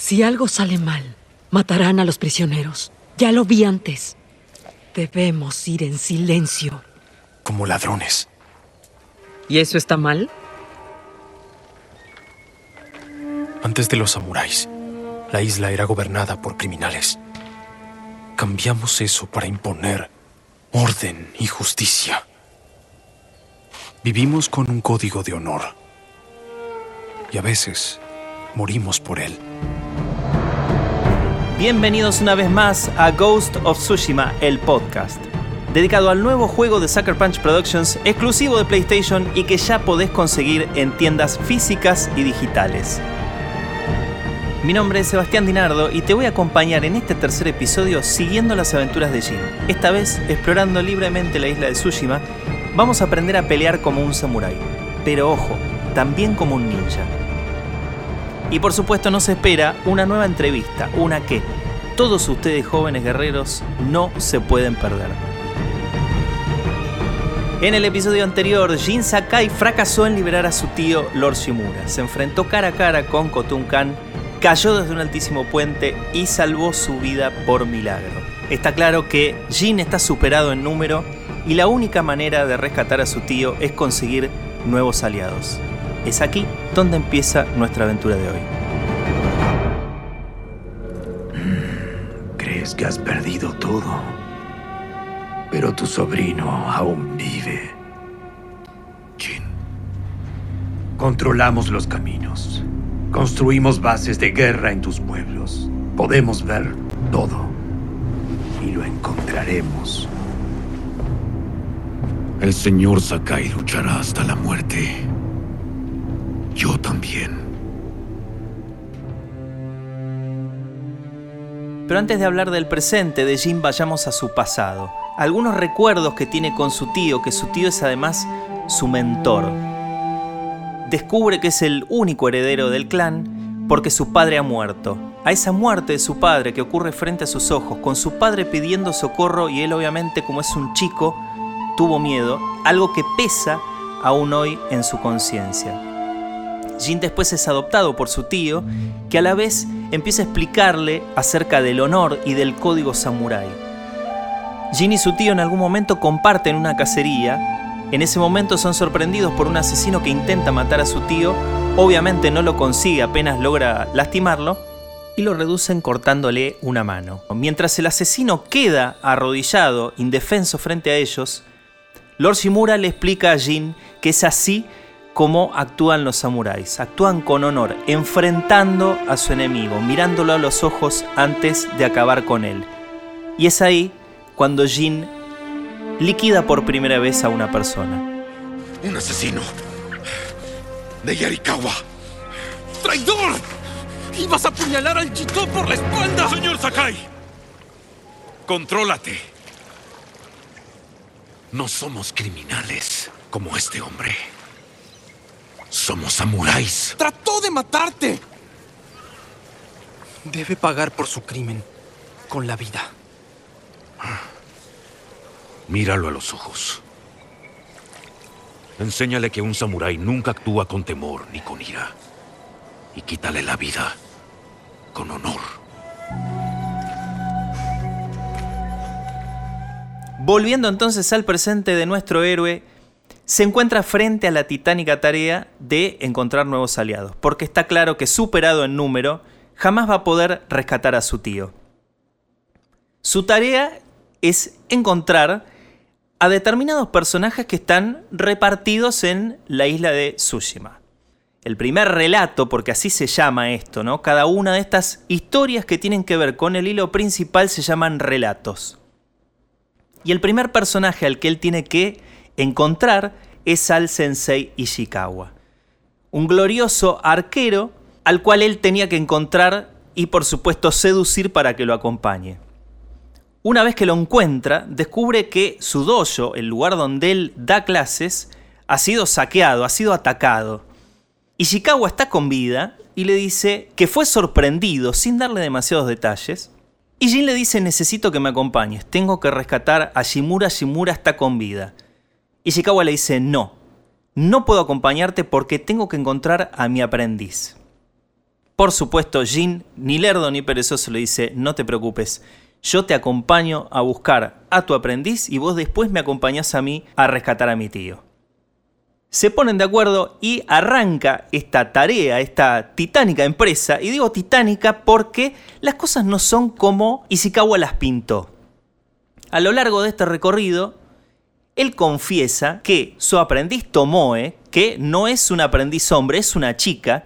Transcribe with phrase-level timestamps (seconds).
[0.00, 1.14] Si algo sale mal,
[1.50, 2.90] matarán a los prisioneros.
[3.18, 4.16] Ya lo vi antes.
[4.94, 6.82] Debemos ir en silencio.
[7.42, 8.26] Como ladrones.
[9.46, 10.30] ¿Y eso está mal?
[13.62, 14.70] Antes de los samuráis,
[15.32, 17.18] la isla era gobernada por criminales.
[18.36, 20.10] Cambiamos eso para imponer
[20.72, 22.26] orden y justicia.
[24.02, 25.74] Vivimos con un código de honor.
[27.30, 28.00] Y a veces
[28.54, 29.38] morimos por él.
[31.60, 35.22] Bienvenidos una vez más a Ghost of Tsushima, el podcast.
[35.74, 40.08] Dedicado al nuevo juego de Sucker Punch Productions, exclusivo de PlayStation y que ya podés
[40.08, 43.02] conseguir en tiendas físicas y digitales.
[44.64, 48.56] Mi nombre es Sebastián Dinardo y te voy a acompañar en este tercer episodio siguiendo
[48.56, 49.40] las aventuras de Jin.
[49.68, 52.22] Esta vez explorando libremente la isla de Tsushima,
[52.74, 54.56] vamos a aprender a pelear como un samurái.
[55.04, 55.58] Pero ojo,
[55.94, 57.04] también como un ninja.
[58.50, 61.42] Y por supuesto nos espera una nueva entrevista, una que
[61.96, 65.10] todos ustedes jóvenes guerreros no se pueden perder.
[67.60, 71.86] En el episodio anterior, Jin Sakai fracasó en liberar a su tío Lord Shimura.
[71.86, 73.94] Se enfrentó cara a cara con Kotun Khan
[74.40, 78.20] cayó desde un altísimo puente y salvó su vida por milagro.
[78.48, 81.04] Está claro que Jin está superado en número
[81.46, 84.30] y la única manera de rescatar a su tío es conseguir
[84.64, 85.60] nuevos aliados.
[86.06, 88.40] Es aquí donde empieza nuestra aventura de hoy.
[92.38, 94.00] Crees que has perdido todo,
[95.50, 97.70] pero tu sobrino aún vive.
[99.18, 99.42] Jin.
[100.96, 102.64] Controlamos los caminos.
[103.10, 105.70] Construimos bases de guerra en tus pueblos.
[105.96, 106.74] Podemos ver
[107.10, 107.46] todo.
[108.64, 110.08] Y lo encontraremos.
[112.40, 115.06] El señor Sakai luchará hasta la muerte.
[116.60, 117.40] Yo también.
[121.88, 124.90] Pero antes de hablar del presente de Jin, vayamos a su pasado.
[125.16, 128.26] Algunos recuerdos que tiene con su tío, que su tío es además
[128.68, 129.50] su mentor
[130.90, 134.98] descubre que es el único heredero del clan porque su padre ha muerto.
[135.24, 138.44] A esa muerte de su padre que ocurre frente a sus ojos, con su padre
[138.44, 141.14] pidiendo socorro y él obviamente como es un chico,
[141.76, 143.60] tuvo miedo, algo que pesa
[144.02, 145.89] aún hoy en su conciencia.
[146.80, 148.64] Jin después es adoptado por su tío,
[149.08, 153.48] que a la vez empieza a explicarle acerca del honor y del código samurái.
[154.72, 157.58] Jin y su tío en algún momento comparten una cacería
[157.92, 161.34] en ese momento son sorprendidos por un asesino que intenta matar a su tío,
[161.76, 164.56] obviamente no lo consigue apenas logra lastimarlo,
[165.16, 167.20] y lo reducen cortándole una mano.
[167.34, 171.42] Mientras el asesino queda arrodillado, indefenso frente a ellos,
[172.16, 174.66] Lord Shimura le explica a Jin que es así
[175.14, 176.80] como actúan los samuráis.
[176.80, 182.44] Actúan con honor, enfrentando a su enemigo, mirándolo a los ojos antes de acabar con
[182.44, 182.64] él.
[183.36, 183.92] Y es ahí
[184.34, 185.08] cuando Jin
[185.98, 188.24] liquida por primera vez a una persona.
[188.82, 189.40] Un asesino.
[191.02, 191.72] De Yarikawa.
[192.82, 193.34] ¡Traidor!
[194.18, 196.28] ¡Ibas a apuñalar al Chito por la espalda!
[196.28, 196.96] Señor Sakai,
[198.46, 199.18] contrólate.
[201.52, 204.14] No somos criminales como este hombre.
[205.70, 206.94] Somos samuráis.
[206.98, 208.20] ¡Trató de matarte!
[210.24, 211.62] Debe pagar por su crimen
[212.28, 212.82] con la vida.
[215.68, 216.82] Míralo a los ojos.
[218.80, 221.92] Enséñale que un samurái nunca actúa con temor ni con ira.
[222.96, 223.94] Y quítale la vida
[224.92, 225.40] con honor.
[230.18, 232.62] Volviendo entonces al presente de nuestro héroe,
[233.30, 238.08] se encuentra frente a la titánica tarea de encontrar nuevos aliados, porque está claro que
[238.08, 239.22] superado en número,
[239.54, 241.52] jamás va a poder rescatar a su tío.
[243.02, 243.78] Su tarea
[244.20, 245.44] es encontrar
[246.18, 250.80] a determinados personajes que están repartidos en la isla de Tsushima.
[251.44, 254.02] El primer relato, porque así se llama esto, ¿no?
[254.02, 258.00] Cada una de estas historias que tienen que ver con el hilo principal se llaman
[258.00, 258.80] relatos.
[260.02, 263.12] Y el primer personaje al que él tiene que encontrar
[263.44, 265.32] es al sensei Ishikawa.
[266.10, 267.72] Un glorioso arquero
[268.04, 272.38] al cual él tenía que encontrar y por supuesto seducir para que lo acompañe.
[273.42, 278.30] Una vez que lo encuentra, descubre que su dojo, el lugar donde él da clases,
[278.66, 280.62] ha sido saqueado, ha sido atacado.
[281.38, 286.50] Ishikawa está con vida y le dice que fue sorprendido sin darle demasiados detalles.
[286.98, 291.16] Y Jin le dice necesito que me acompañes, tengo que rescatar a Shimura, Shimura está
[291.16, 291.72] con vida.
[292.44, 293.54] Ishikawa le dice no,
[294.14, 297.56] no puedo acompañarte porque tengo que encontrar a mi aprendiz.
[298.56, 302.22] Por supuesto, Jin, ni lerdo ni perezoso, le dice, no te preocupes,
[302.62, 306.84] yo te acompaño a buscar a tu aprendiz y vos después me acompañás a mí
[306.96, 308.02] a rescatar a mi tío.
[309.08, 313.80] Se ponen de acuerdo y arranca esta tarea, esta titánica empresa.
[313.80, 318.30] Y digo titánica porque las cosas no son como Ishikawa las pintó.
[319.30, 320.79] A lo largo de este recorrido,
[321.56, 327.04] él confiesa que su aprendiz Tomoe, que no es un aprendiz hombre, es una chica,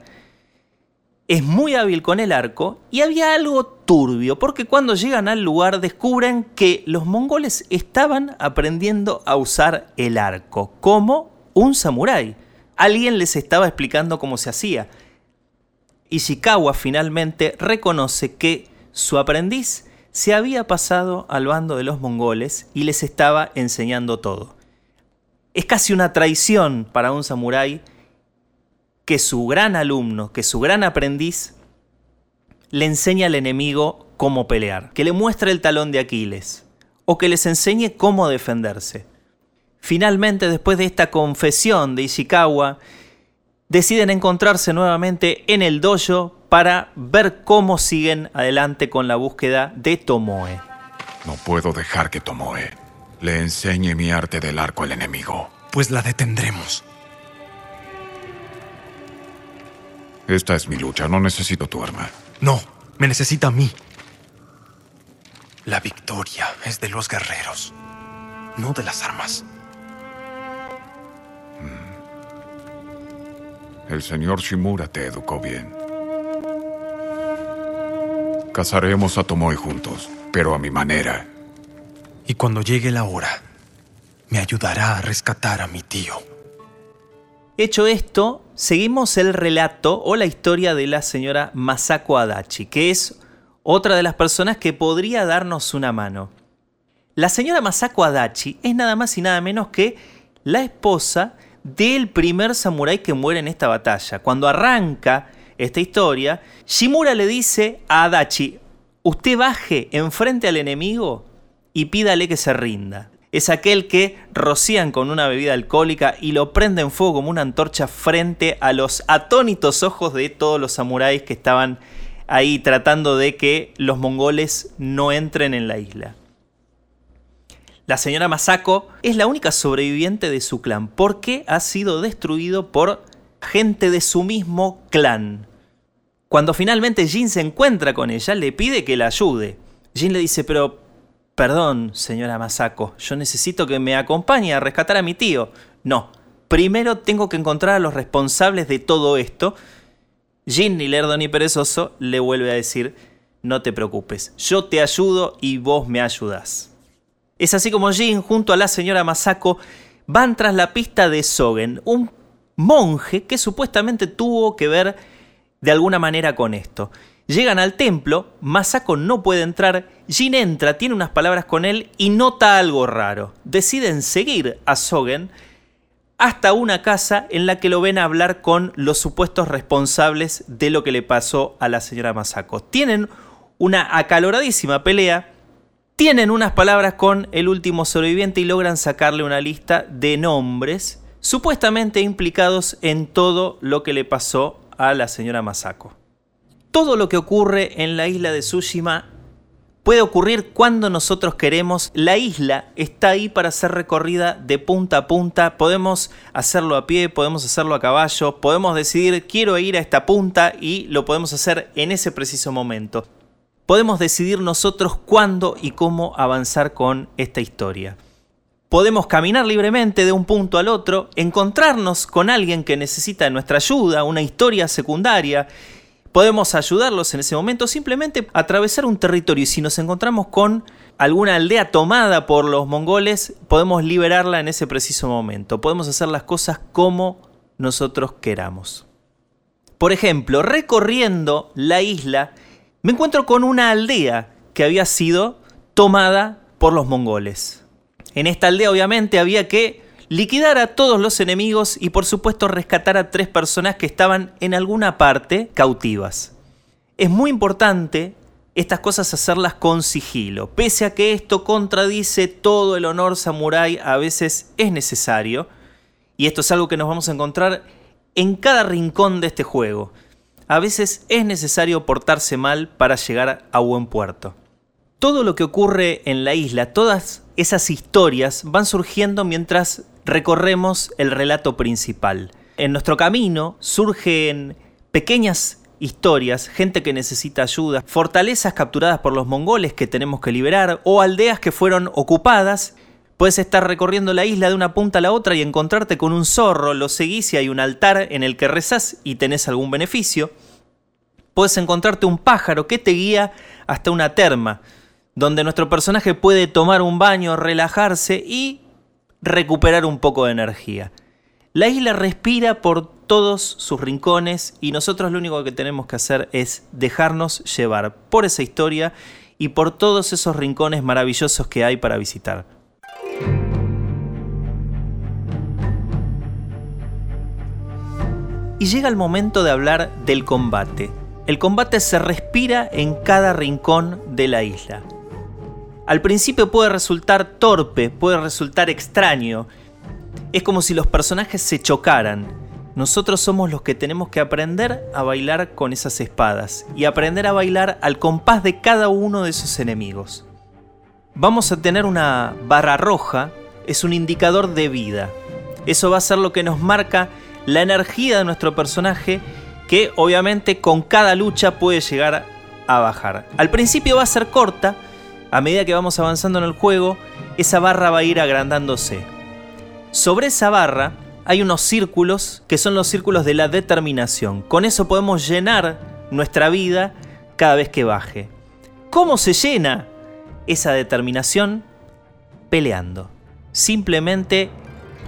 [1.26, 5.81] es muy hábil con el arco y había algo turbio, porque cuando llegan al lugar
[5.81, 12.37] descubren que los mongoles estaban aprendiendo a usar el arco como un samurái.
[12.76, 14.88] Alguien les estaba explicando cómo se hacía.
[16.11, 22.84] Ishikawa finalmente reconoce que su aprendiz se había pasado al bando de los mongoles y
[22.84, 24.55] les estaba enseñando todo.
[25.55, 27.81] Es casi una traición para un samurái
[29.05, 31.55] que su gran alumno, que su gran aprendiz,
[32.70, 36.64] le enseña al enemigo cómo pelear, que le muestre el talón de Aquiles,
[37.06, 39.06] o que les enseñe cómo defenderse.
[39.81, 42.78] Finalmente, después de esta confesión de Ishikawa,
[43.69, 49.96] deciden encontrarse nuevamente en el dojo para ver cómo siguen adelante con la búsqueda de
[49.96, 50.61] Tomoe.
[51.25, 52.70] No puedo dejar que Tomoe
[53.20, 55.50] le enseñe mi arte del arco al enemigo.
[55.70, 56.85] Pues la detendremos.
[60.29, 62.08] Esta es mi lucha, no necesito tu arma.
[62.41, 62.61] No,
[62.99, 63.70] me necesita a mí.
[65.64, 67.73] La victoria es de los guerreros,
[68.56, 69.44] no de las armas.
[73.88, 75.83] El señor Shimura te educó bien.
[78.54, 81.26] Cazaremos a Tomoe juntos, pero a mi manera.
[82.24, 83.42] Y cuando llegue la hora,
[84.28, 86.14] me ayudará a rescatar a mi tío.
[87.56, 93.18] Hecho esto, seguimos el relato o la historia de la señora Masako Adachi, que es
[93.64, 96.30] otra de las personas que podría darnos una mano.
[97.16, 99.96] La señora Masako Adachi es nada más y nada menos que
[100.44, 101.34] la esposa
[101.64, 104.20] del primer samurái que muere en esta batalla.
[104.20, 105.26] Cuando arranca
[105.58, 108.58] esta historia, Shimura le dice a Adachi,
[109.02, 111.24] usted baje enfrente al enemigo
[111.72, 116.52] y pídale que se rinda es aquel que rocían con una bebida alcohólica y lo
[116.52, 121.32] prenden fuego como una antorcha frente a los atónitos ojos de todos los samuráis que
[121.32, 121.80] estaban
[122.28, 126.14] ahí tratando de que los mongoles no entren en la isla.
[127.86, 133.02] La señora Masako es la única sobreviviente de su clan porque ha sido destruido por
[133.44, 135.46] gente de su mismo clan.
[136.29, 139.56] Cuando finalmente Jin se encuentra con ella, le pide que la ayude.
[139.94, 140.85] Jin le dice, pero
[141.35, 145.50] Perdón, señora Masako, yo necesito que me acompañe a rescatar a mi tío.
[145.82, 146.12] No,
[146.46, 149.56] primero tengo que encontrar a los responsables de todo esto.
[150.46, 152.94] Jin, ni lerdo ni perezoso, le vuelve a decir,
[153.43, 156.70] no te preocupes, yo te ayudo y vos me ayudás.
[157.37, 159.58] Es así como Jin, junto a la señora Masako,
[160.06, 162.12] van tras la pista de Sogen, un
[162.56, 164.96] monje que supuestamente tuvo que ver
[165.60, 166.90] de alguna manera con esto.
[167.26, 172.10] Llegan al templo, Masako no puede entrar, Jin entra, tiene unas palabras con él y
[172.10, 173.32] nota algo raro.
[173.44, 175.30] Deciden seguir a Sogen
[176.18, 180.84] hasta una casa en la que lo ven hablar con los supuestos responsables de lo
[180.84, 182.60] que le pasó a la señora Masako.
[182.60, 183.08] Tienen
[183.56, 185.32] una acaloradísima pelea,
[185.96, 192.00] tienen unas palabras con el último sobreviviente y logran sacarle una lista de nombres supuestamente
[192.00, 195.96] implicados en todo lo que le pasó a la señora Masako
[196.74, 199.08] todo lo que ocurre en la isla de Tsushima
[199.84, 201.93] puede ocurrir cuando nosotros queremos.
[201.94, 205.56] La isla está ahí para ser recorrida de punta a punta.
[205.56, 210.52] Podemos hacerlo a pie, podemos hacerlo a caballo, podemos decidir quiero ir a esta punta
[210.60, 213.06] y lo podemos hacer en ese preciso momento.
[213.66, 217.96] Podemos decidir nosotros cuándo y cómo avanzar con esta historia.
[218.74, 224.02] Podemos caminar libremente de un punto al otro, encontrarnos con alguien que necesita nuestra ayuda,
[224.02, 225.46] una historia secundaria,
[226.10, 230.64] podemos ayudarlos en ese momento, simplemente atravesar un territorio y si nos encontramos con
[230.98, 235.60] alguna aldea tomada por los mongoles, podemos liberarla en ese preciso momento.
[235.60, 237.22] Podemos hacer las cosas como
[237.58, 238.88] nosotros queramos.
[239.78, 242.32] Por ejemplo, recorriendo la isla,
[242.82, 245.38] me encuentro con una aldea que había sido
[245.74, 247.63] tomada por los mongoles.
[248.14, 252.96] En esta aldea obviamente había que liquidar a todos los enemigos y por supuesto rescatar
[252.96, 256.32] a tres personas que estaban en alguna parte cautivas.
[256.96, 258.14] Es muy importante
[258.54, 260.48] estas cosas hacerlas con sigilo.
[260.50, 265.48] Pese a que esto contradice todo el honor samurái, a veces es necesario.
[266.16, 267.64] Y esto es algo que nos vamos a encontrar
[268.14, 269.92] en cada rincón de este juego.
[270.46, 274.34] a veces es necesario portarse mal para llegar a buen puerto.
[274.98, 281.10] Todo lo que ocurre en la isla, todas esas historias van surgiendo mientras recorremos el
[281.10, 282.31] relato principal.
[282.56, 284.56] En nuestro camino surgen
[284.93, 290.81] pequeñas historias, gente que necesita ayuda, fortalezas capturadas por los mongoles que tenemos que liberar
[290.84, 292.76] o aldeas que fueron ocupadas.
[293.17, 296.24] Puedes estar recorriendo la isla de una punta a la otra y encontrarte con un
[296.24, 300.31] zorro, lo seguís y hay un altar en el que rezás y tenés algún beneficio.
[301.32, 303.32] Puedes encontrarte un pájaro que te guía
[303.67, 304.62] hasta una terma,
[305.14, 308.62] donde nuestro personaje puede tomar un baño, relajarse y
[309.22, 310.92] recuperar un poco de energía.
[311.52, 316.28] La isla respira por todos sus rincones y nosotros lo único que tenemos que hacer
[316.32, 318.92] es dejarnos llevar por esa historia
[319.38, 322.46] y por todos esos rincones maravillosos que hay para visitar.
[328.58, 330.90] Y llega el momento de hablar del combate.
[331.26, 334.82] El combate se respira en cada rincón de la isla.
[335.86, 339.46] Al principio puede resultar torpe, puede resultar extraño.
[340.32, 342.26] Es como si los personajes se chocaran.
[342.74, 347.32] Nosotros somos los que tenemos que aprender a bailar con esas espadas y aprender a
[347.32, 350.24] bailar al compás de cada uno de esos enemigos.
[351.14, 353.31] Vamos a tener una barra roja,
[353.67, 355.10] es un indicador de vida.
[355.67, 357.10] Eso va a ser lo que nos marca
[357.44, 359.20] la energía de nuestro personaje
[359.69, 362.24] que obviamente con cada lucha puede llegar
[362.67, 363.26] a bajar.
[363.36, 364.76] Al principio va a ser corta,
[365.34, 366.96] a medida que vamos avanzando en el juego,
[367.38, 369.05] esa barra va a ir agrandándose.
[369.91, 370.93] Sobre esa barra
[371.24, 374.43] hay unos círculos que son los círculos de la determinación.
[374.43, 376.94] Con eso podemos llenar nuestra vida
[377.34, 378.29] cada vez que baje.
[378.91, 379.88] ¿Cómo se llena
[380.46, 381.64] esa determinación?
[382.48, 383.10] Peleando.
[383.50, 384.50] Simplemente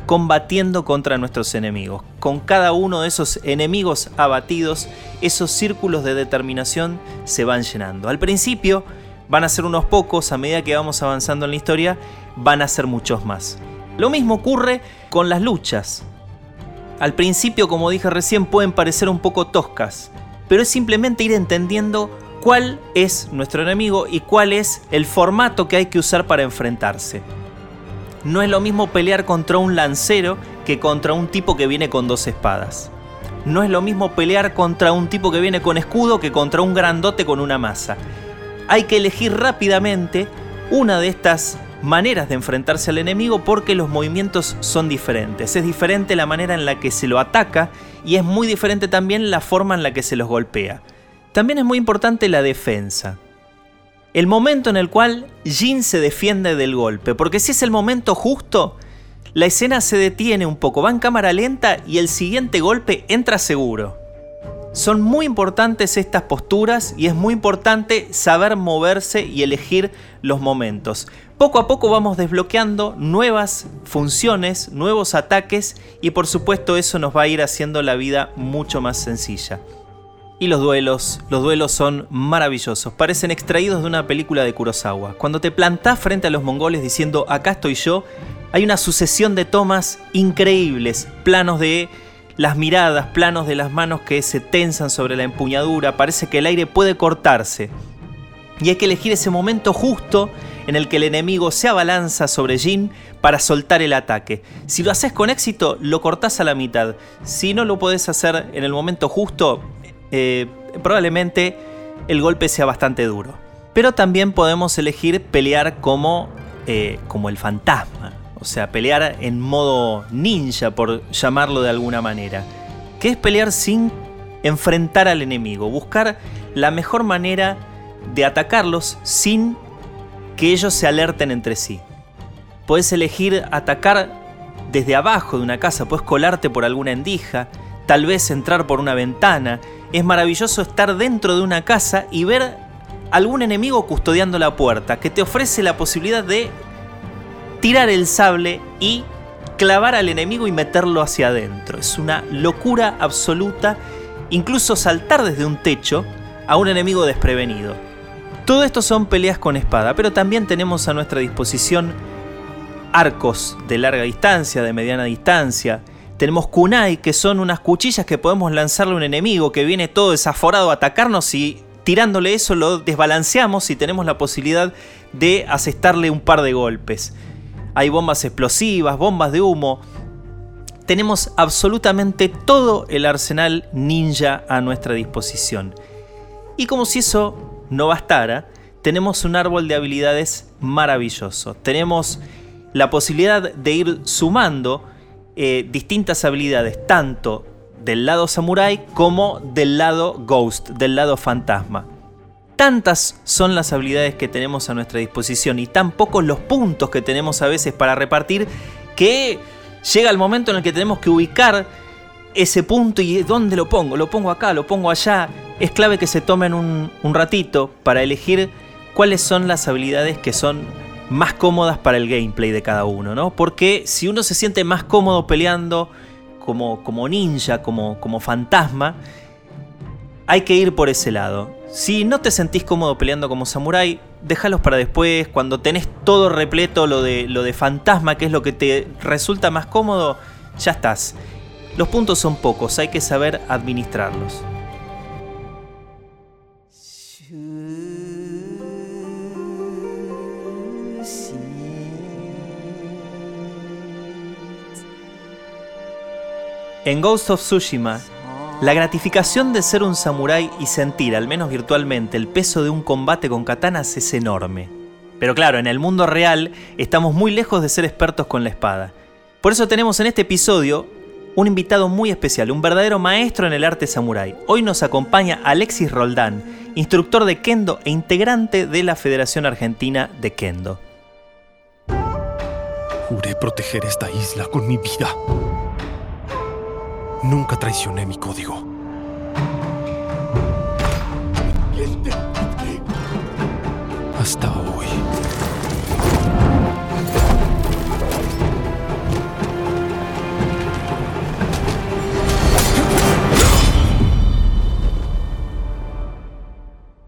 [0.06, 2.02] combatiendo contra nuestros enemigos.
[2.18, 4.88] Con cada uno de esos enemigos abatidos,
[5.20, 8.08] esos círculos de determinación se van llenando.
[8.08, 8.82] Al principio
[9.28, 11.98] van a ser unos pocos, a medida que vamos avanzando en la historia,
[12.36, 13.58] van a ser muchos más.
[13.98, 16.02] Lo mismo ocurre con las luchas.
[17.00, 20.10] Al principio, como dije recién, pueden parecer un poco toscas,
[20.48, 25.76] pero es simplemente ir entendiendo cuál es nuestro enemigo y cuál es el formato que
[25.76, 27.22] hay que usar para enfrentarse.
[28.24, 32.08] No es lo mismo pelear contra un lancero que contra un tipo que viene con
[32.08, 32.90] dos espadas.
[33.44, 36.74] No es lo mismo pelear contra un tipo que viene con escudo que contra un
[36.74, 37.96] grandote con una masa
[38.68, 40.28] hay que elegir rápidamente
[40.70, 45.56] una de estas maneras de enfrentarse al enemigo porque los movimientos son diferentes.
[45.56, 47.70] Es diferente la manera en la que se lo ataca
[48.04, 50.82] y es muy diferente también la forma en la que se los golpea.
[51.32, 53.18] También es muy importante la defensa.
[54.14, 58.14] El momento en el cual Jin se defiende del golpe, porque si es el momento
[58.14, 58.76] justo,
[59.34, 63.36] la escena se detiene un poco, va en cámara lenta y el siguiente golpe entra
[63.36, 64.05] seguro.
[64.76, 69.90] Son muy importantes estas posturas y es muy importante saber moverse y elegir
[70.20, 71.08] los momentos.
[71.38, 77.22] Poco a poco vamos desbloqueando nuevas funciones, nuevos ataques y por supuesto eso nos va
[77.22, 79.60] a ir haciendo la vida mucho más sencilla.
[80.38, 85.14] Y los duelos, los duelos son maravillosos, parecen extraídos de una película de Kurosawa.
[85.14, 88.04] Cuando te plantás frente a los mongoles diciendo acá estoy yo,
[88.52, 91.88] hay una sucesión de tomas increíbles, planos de
[92.36, 96.46] las miradas, planos de las manos que se tensan sobre la empuñadura, parece que el
[96.46, 97.70] aire puede cortarse.
[98.60, 100.30] Y hay que elegir ese momento justo
[100.66, 102.90] en el que el enemigo se abalanza sobre Jin
[103.20, 104.42] para soltar el ataque.
[104.66, 106.96] Si lo haces con éxito, lo cortás a la mitad.
[107.22, 109.62] Si no lo podés hacer en el momento justo,
[110.10, 110.46] eh,
[110.82, 111.56] probablemente
[112.08, 113.34] el golpe sea bastante duro.
[113.72, 116.28] Pero también podemos elegir pelear como,
[116.66, 122.44] eh, como el fantasma o sea, pelear en modo ninja, por llamarlo de alguna manera,
[123.00, 123.90] que es pelear sin
[124.42, 126.18] enfrentar al enemigo, buscar
[126.54, 127.56] la mejor manera
[128.14, 129.56] de atacarlos sin
[130.36, 131.80] que ellos se alerten entre sí.
[132.66, 134.10] Puedes elegir atacar
[134.70, 137.48] desde abajo de una casa, puedes colarte por alguna endija,
[137.86, 139.60] tal vez entrar por una ventana.
[139.92, 142.56] Es maravilloso estar dentro de una casa y ver
[143.10, 146.50] algún enemigo custodiando la puerta, que te ofrece la posibilidad de
[147.66, 149.02] tirar el sable y
[149.58, 151.80] clavar al enemigo y meterlo hacia adentro.
[151.80, 153.76] Es una locura absoluta,
[154.30, 156.04] incluso saltar desde un techo
[156.46, 157.74] a un enemigo desprevenido.
[158.44, 161.92] Todo esto son peleas con espada, pero también tenemos a nuestra disposición
[162.92, 165.80] arcos de larga distancia, de mediana distancia.
[166.18, 170.12] Tenemos kunai, que son unas cuchillas que podemos lanzarle a un enemigo que viene todo
[170.12, 174.72] desaforado a atacarnos y tirándole eso lo desbalanceamos y tenemos la posibilidad
[175.12, 177.12] de asestarle un par de golpes
[177.76, 179.80] hay bombas explosivas, bombas de humo.
[180.86, 185.74] tenemos absolutamente todo el arsenal ninja a nuestra disposición.
[186.56, 188.48] Y como si eso no bastara,
[188.80, 191.52] tenemos un árbol de habilidades maravilloso.
[191.54, 192.18] Tenemos
[192.72, 194.84] la posibilidad de ir sumando
[195.34, 197.44] eh, distintas habilidades, tanto
[197.84, 201.86] del lado samurai como del lado ghost, del lado fantasma.
[202.56, 207.02] Tantas son las habilidades que tenemos a nuestra disposición y tan pocos los puntos que
[207.02, 208.48] tenemos a veces para repartir
[208.96, 209.38] que
[209.92, 211.66] llega el momento en el que tenemos que ubicar
[212.34, 215.28] ese punto y dónde lo pongo, lo pongo acá, lo pongo allá.
[215.58, 218.50] Es clave que se tomen un, ratito para elegir
[218.94, 220.62] cuáles son las habilidades que son
[221.08, 223.30] más cómodas para el gameplay de cada uno, ¿no?
[223.30, 225.90] Porque si uno se siente más cómodo peleando
[226.44, 228.96] como, como ninja, como, como fantasma,
[230.26, 231.54] hay que ir por ese lado.
[231.76, 235.28] Si no te sentís cómodo peleando como samurai, déjalos para después.
[235.28, 239.50] Cuando tenés todo repleto lo de, lo de fantasma, que es lo que te resulta
[239.50, 240.16] más cómodo,
[240.58, 241.14] ya estás.
[241.76, 244.40] Los puntos son pocos, hay que saber administrarlos.
[256.86, 258.00] En Ghost of Tsushima,
[258.60, 262.82] la gratificación de ser un samurái y sentir, al menos virtualmente, el peso de un
[262.82, 264.68] combate con katanas es enorme.
[265.20, 268.92] Pero claro, en el mundo real estamos muy lejos de ser expertos con la espada.
[269.42, 270.86] Por eso tenemos en este episodio
[271.34, 274.34] un invitado muy especial, un verdadero maestro en el arte samurái.
[274.46, 276.42] Hoy nos acompaña Alexis Roldán,
[276.74, 280.80] instructor de Kendo e integrante de la Federación Argentina de Kendo.
[283.08, 285.08] Juré proteger esta isla con mi vida.
[287.22, 288.62] Nunca traicioné mi código.
[294.20, 294.86] Hasta hoy.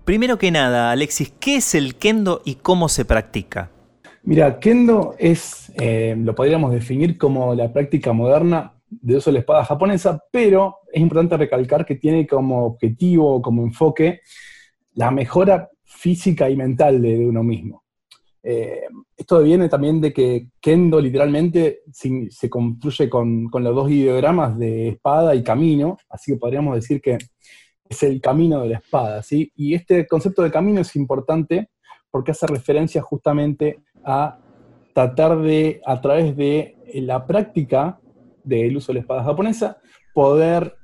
[0.04, 3.70] Primero que nada, Alexis, ¿qué es el kendo y cómo se practica?
[4.22, 9.40] Mira, kendo es, eh, lo podríamos definir como la práctica moderna de uso de la
[9.40, 14.20] espada japonesa, pero es importante recalcar que tiene como objetivo, como enfoque,
[14.94, 17.84] la mejora física y mental de, uno mismo.
[18.42, 18.82] Eh,
[19.16, 25.34] esto viene también de que Kendo literalmente se, construye con, los dos ideogramas de espada
[25.34, 27.18] y camino, así que podríamos decir que
[27.88, 29.50] es el camino de la espada, ¿sí?
[29.56, 31.70] Y este concepto de camino es importante
[32.10, 34.38] porque hace referencia justamente a
[34.94, 38.00] tratar de, a través de la práctica
[38.48, 39.78] del uso de la espada japonesa,
[40.14, 40.74] poder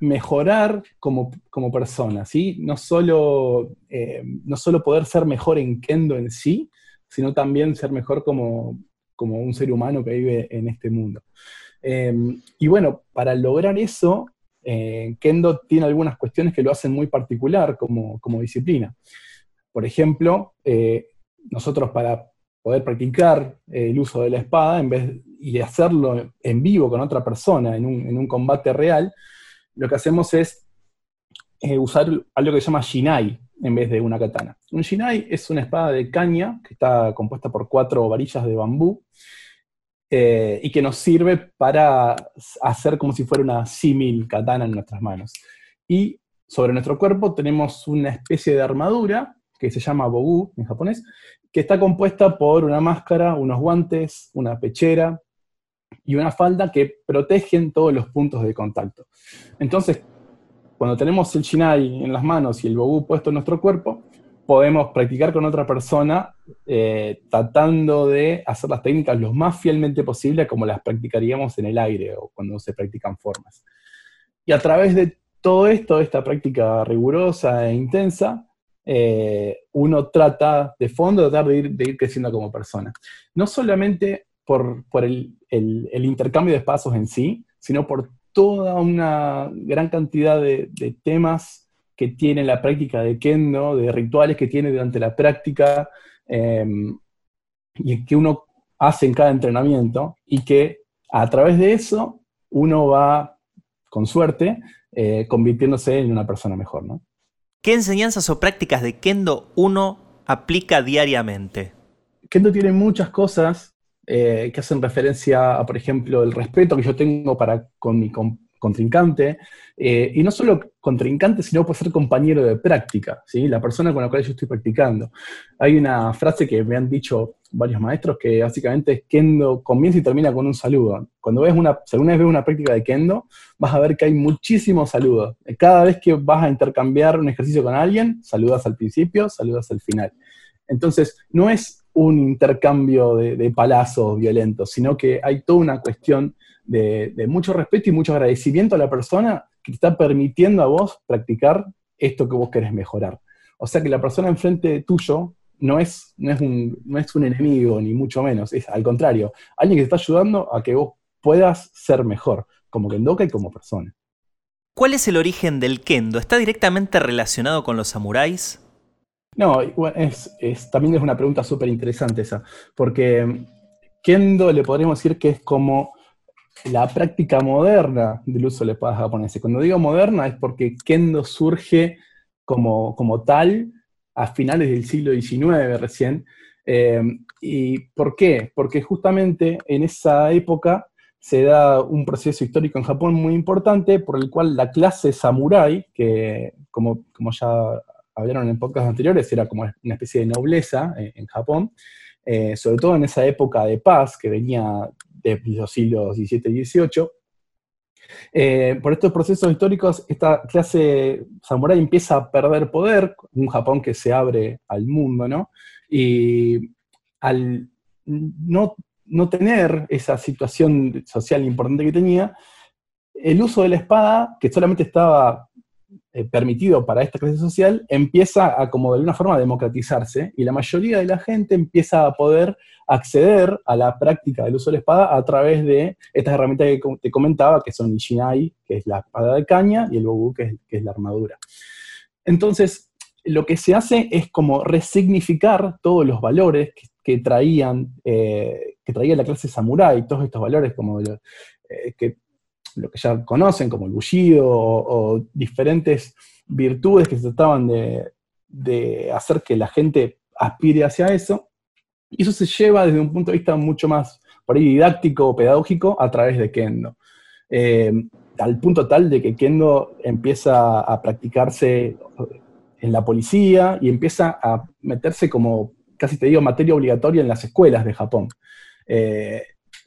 [0.00, 2.56] mejorar como, como persona, ¿sí?
[2.60, 6.70] No solo, eh, no solo poder ser mejor en kendo en sí,
[7.08, 8.78] sino también ser mejor como,
[9.16, 11.22] como un ser humano que vive en este mundo.
[11.80, 14.26] Em, y bueno, para lograr eso,
[14.64, 18.96] eh, Kendo tiene algunas cuestiones que lo hacen muy particular como, como disciplina.
[19.70, 21.08] Por ejemplo, eh,
[21.50, 22.30] nosotros para
[22.64, 27.22] poder practicar el uso de la espada, en vez y hacerlo en vivo con otra
[27.22, 29.12] persona, en un, combate real,
[29.74, 30.66] lo que hacemos es
[31.60, 34.56] eh, usar algo que se llama Shinai en vez de una katana.
[34.72, 39.04] Un Shinai es una espada de caña que está compuesta por cuatro varillas de bambú
[40.08, 42.16] eh, y que nos sirve para
[42.62, 45.34] hacer como si fuera una símil katana en nuestras manos.
[45.86, 51.02] Y sobre nuestro cuerpo tenemos una especie de armadura que se llama bogu en japonés,
[51.54, 55.22] que está compuesta por una máscara, unos guantes, una pechera,
[56.04, 59.06] y una falda que protegen todos los puntos de contacto.
[59.60, 60.02] Entonces,
[60.76, 64.02] cuando tenemos el shinai en las manos y el bogu puesto en nuestro cuerpo,
[64.44, 66.34] podemos practicar con otra persona
[66.66, 71.78] eh, tratando de hacer las técnicas lo más fielmente posible como las practicaríamos en el
[71.78, 73.64] aire o cuando se practican formas.
[74.44, 78.43] Y a través de todo esto, esta práctica rigurosa e intensa,
[78.86, 82.92] eh, uno trata de fondo tratar de ir, de ir creciendo como persona.
[83.34, 90.40] No solamente por, el, intercambio de espacios en sí, sino por toda una gran cantidad
[90.40, 90.70] de,
[91.02, 95.88] temas que tiene la práctica de kendo, de rituales que tiene durante la práctica
[96.26, 96.98] em,
[97.76, 98.44] y que uno
[98.78, 102.20] hace en cada entrenamiento y que a través de eso
[102.50, 103.38] uno va,
[103.88, 104.60] con suerte,
[104.92, 106.84] eh, convirtiéndose en una persona mejor.
[106.84, 107.00] ¿no?
[107.64, 111.72] ¿Qué enseñanzas o prácticas de kendo uno aplica diariamente?
[112.28, 113.74] Kendo tiene muchas cosas
[114.06, 118.12] eh, que hacen referencia a, por ejemplo, el respeto que yo tengo para, con, mi,
[118.64, 119.36] contrincante,
[119.76, 123.46] eh, y no solo contrincante, sino puede ser compañero de práctica, ¿sí?
[123.46, 125.10] la persona con la cual yo estoy practicando.
[125.58, 130.02] Hay una frase que me han dicho varios maestros que básicamente es Kendo comienza y
[130.02, 131.06] termina con un saludo.
[131.20, 133.26] Cuando ves una, alguna vez ves una práctica de Kendo,
[133.58, 135.36] vas a ver que hay muchísimos saludos.
[135.58, 139.82] Cada vez que vas a intercambiar un ejercicio con alguien, saludas al principio, saludas al
[139.82, 140.10] final.
[140.66, 147.12] Entonces, no es un intercambio de, palazos violentos, sino que hay toda una cuestión de,
[147.14, 150.98] de, mucho respeto y mucho agradecimiento a la persona que te está permitiendo a vos
[151.06, 151.66] practicar
[151.98, 153.20] esto que vos querés mejorar.
[153.58, 157.24] O sea que la persona enfrente tuyo no es, no es, un, no es un
[157.24, 160.94] enemigo, ni mucho menos, es al contrario, alguien que te está ayudando a que vos
[161.20, 163.94] puedas ser mejor, como kendoka y como persona.
[164.74, 166.18] ¿Cuál es el origen del kendo?
[166.18, 168.60] ¿Está directamente relacionado con los samuráis?
[169.36, 172.42] No, es, también es una pregunta súper interesante esa,
[172.74, 173.46] porque
[174.02, 175.92] kendo le podríamos decir que es como
[176.64, 179.40] la práctica moderna del uso de la espada japonesa.
[179.40, 181.98] Cuando digo moderna es porque kendo surge
[182.44, 183.72] como, como tal
[184.14, 186.24] a finales del siglo XIX recién.
[186.66, 187.02] Eh,
[187.40, 188.50] ¿Y por qué?
[188.54, 190.86] Porque justamente en esa época
[191.18, 195.86] se da un proceso histórico en Japón muy importante por el cual la clase samurái,
[195.94, 197.48] que como, como ya
[198.14, 201.72] hablaron en podcast anteriores, era como una especie de nobleza en, Japón,
[202.24, 204.88] eh, sobre todo en esa época de paz que venía
[205.24, 207.08] de los siglos XVII y XVIII,
[208.32, 213.94] eh, por estos procesos históricos, esta clase samurái empieza a perder poder, un Japón que
[213.94, 215.50] se abre al mundo, ¿no?
[215.88, 216.58] Y
[217.20, 217.68] al
[218.04, 218.74] no,
[219.06, 222.36] no tener esa situación social importante que tenía,
[223.14, 225.48] el uso de la espada, que solamente estaba
[226.16, 230.44] eh, permitido para esta clase social, empieza a como de alguna forma a democratizarse y
[230.44, 234.76] la mayoría de la gente empieza a poder acceder a la práctica del uso de
[234.76, 238.76] la espada a través de estas herramientas que te comentaba, que son el Shinai, que
[238.76, 241.36] es la espada de caña, y el Bobu, que es, la armadura.
[242.24, 242.92] Entonces,
[243.24, 249.16] lo que se hace es como resignificar todos los valores que, traían, eh, que traía
[249.16, 251.18] la clase samurái, todos estos valores como eh,
[251.98, 252.18] que
[252.76, 256.14] lo que ya conocen como el bullido o, diferentes
[256.46, 261.48] virtudes que se trataban de, hacer que la gente aspire hacia eso.
[262.10, 265.36] Y eso se lleva desde un punto de vista mucho más por ahí didáctico o
[265.36, 266.96] pedagógico a través de Kendo.
[267.48, 267.92] Eh,
[268.38, 271.96] al punto tal de que Kendo empieza a practicarse
[272.80, 277.42] en la policía y empieza a meterse como, casi te digo, materia obligatoria en las
[277.44, 278.28] escuelas de Japón.
[278.86, 279.42] Eh,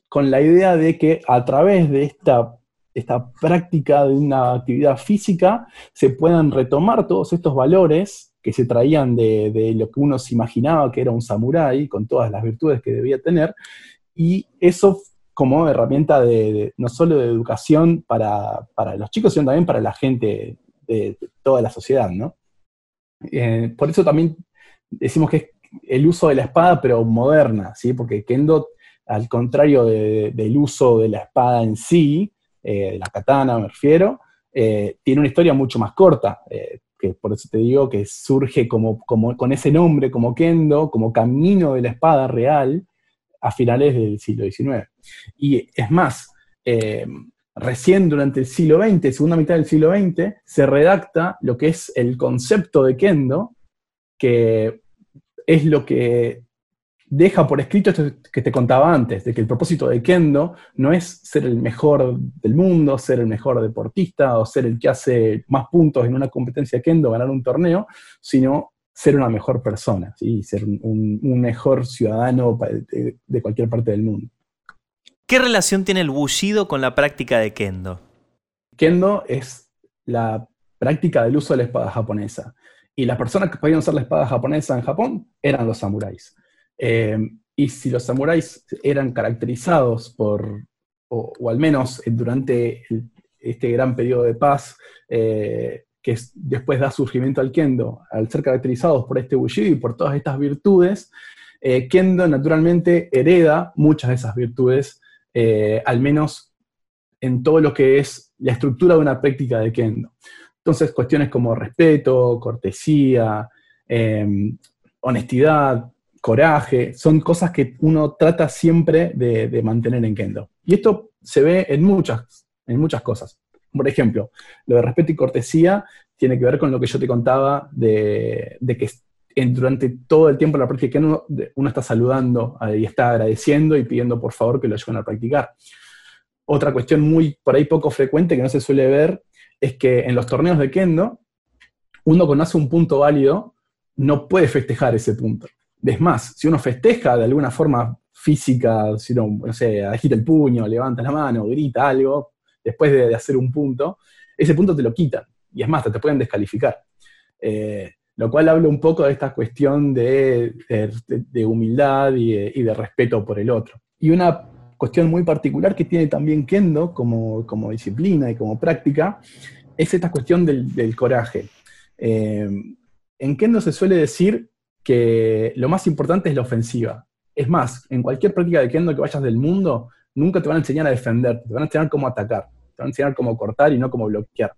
[0.10, 2.57] con la idea de que a través de esta
[2.98, 9.16] esta práctica de una actividad física, se puedan retomar todos estos valores que se traían
[9.16, 12.94] de, lo que uno se imaginaba que era un samurái, con todas las virtudes que
[12.94, 13.54] debía tener,
[14.16, 15.00] y eso
[15.34, 20.58] como herramienta de, no solo de educación para, los chicos, sino también para la gente
[20.88, 22.36] de, toda la sociedad, ¿no?
[23.32, 24.36] Eh, por eso también
[24.90, 25.46] decimos que es
[25.84, 27.94] el uso de la espada, pero moderna, ¿sí?
[27.94, 28.70] Porque Kendo,
[29.06, 32.34] al contrario del uso de la espada en sí,
[32.70, 34.20] eh, la katana me refiero,
[34.52, 38.68] eh, tiene una historia mucho más corta, eh, que por eso te digo que surge
[38.68, 42.86] como, con ese nombre, como Kendo, como camino de la espada real,
[43.40, 44.86] a finales del siglo XIX.
[45.38, 46.30] Y es más,
[47.56, 51.94] recién durante el siglo XX, segunda mitad del siglo XX, se redacta lo que es
[51.96, 53.56] el concepto de Kendo,
[54.18, 54.82] que
[55.46, 56.42] es lo que
[57.10, 60.92] deja por escrito esto que te contaba antes, de que el propósito de Kendo no
[60.92, 65.46] es ser el mejor del mundo, ser el mejor deportista o ser el que hace
[65.48, 67.88] más puntos en una competencia de Kendo, ganar un torneo,
[68.20, 70.44] sino ser una mejor persona, ¿sí?
[70.44, 72.60] ser un, mejor ciudadano
[72.92, 74.28] de, de, cualquier parte del mundo.
[75.28, 78.02] ¿Qué relación tiene el Bushido con la práctica de Kendo?
[78.76, 79.70] Kendo es
[80.06, 80.48] la
[80.80, 82.56] práctica del uso de la espada japonesa.
[82.96, 86.36] Y las personas que podían usar la espada japonesa en Japón eran los samuráis.
[86.78, 87.18] Eh,
[87.56, 90.64] y si los samuráis eran caracterizados por,
[91.10, 92.84] o, al menos durante
[93.40, 94.78] este gran periodo de paz,
[95.10, 99.98] eh, que después da surgimiento al kendo, al ser caracterizados por este bushido y por
[99.98, 101.12] todas estas virtudes,
[101.60, 105.02] eh, kendo naturalmente hereda muchas de esas virtudes,
[105.86, 106.52] al menos
[107.22, 110.14] en todo lo que es la estructura de una práctica de kendo.
[110.58, 113.48] Entonces, cuestiones como respeto, cortesía,
[115.02, 115.92] honestidad,
[116.28, 120.50] coraje, son cosas que uno trata siempre de, mantener en Kendo.
[120.66, 123.40] Y esto se ve en muchas, en muchas cosas.
[123.72, 124.32] Por ejemplo,
[124.66, 125.86] lo de respeto y cortesía
[126.18, 128.92] tiene que ver con lo que yo te contaba de, que
[129.46, 131.24] durante todo el tiempo de la práctica uno,
[131.56, 135.52] uno está saludando y está agradeciendo y pidiendo por favor que lo ayuden a practicar.
[136.44, 139.24] Otra cuestión muy por ahí poco frecuente que no se suele ver
[139.62, 141.22] es que en los torneos de kendo,
[142.04, 143.56] uno conoce un punto válido,
[143.96, 145.48] no puede festejar ese punto.
[145.88, 150.24] Es más, si uno festeja de alguna forma física, si uno, no sé, agita el
[150.24, 154.00] puño, levanta la mano, grita algo, después de, hacer un punto,
[154.38, 155.24] ese punto te lo quitan.
[155.54, 156.78] Y es más, te, pueden descalificar.
[157.40, 160.54] Eh, lo cual habla un poco de esta cuestión de,
[161.46, 163.80] humildad y de, respeto por el otro.
[164.00, 169.20] Y una cuestión muy particular que tiene también Kendo como, disciplina y como práctica
[169.78, 171.48] es esta cuestión del, coraje.
[171.98, 172.50] Eh,
[173.20, 174.50] en Kendo se suele decir
[174.88, 177.06] que lo más importante es la ofensiva.
[177.36, 180.60] Es más, en cualquier práctica de Kendo que vayas del mundo, nunca te van a
[180.60, 183.74] enseñar a defender, te van a enseñar cómo atacar, te van a enseñar cómo cortar
[183.74, 184.54] y no cómo bloquear.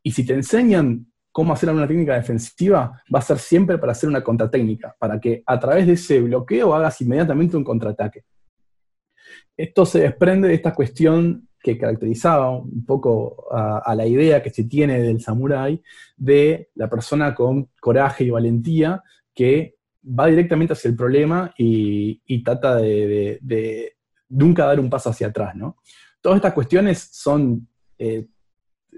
[0.00, 4.08] Y si te enseñan cómo hacer una técnica defensiva, va a ser siempre para hacer
[4.08, 8.22] una contratécnica, para que a través de ese bloqueo hagas inmediatamente un contraataque.
[9.56, 14.62] Esto se desprende de esta cuestión que caracterizaba un poco a, la idea que se
[14.62, 15.82] tiene del samurái
[16.16, 19.02] de la persona con coraje y valentía
[19.34, 23.96] que va directamente hacia el problema y, trata de,
[24.28, 25.54] nunca dar un paso hacia atrás.
[25.54, 25.76] ¿no?
[26.20, 27.68] Todas estas cuestiones son
[27.98, 28.26] eh,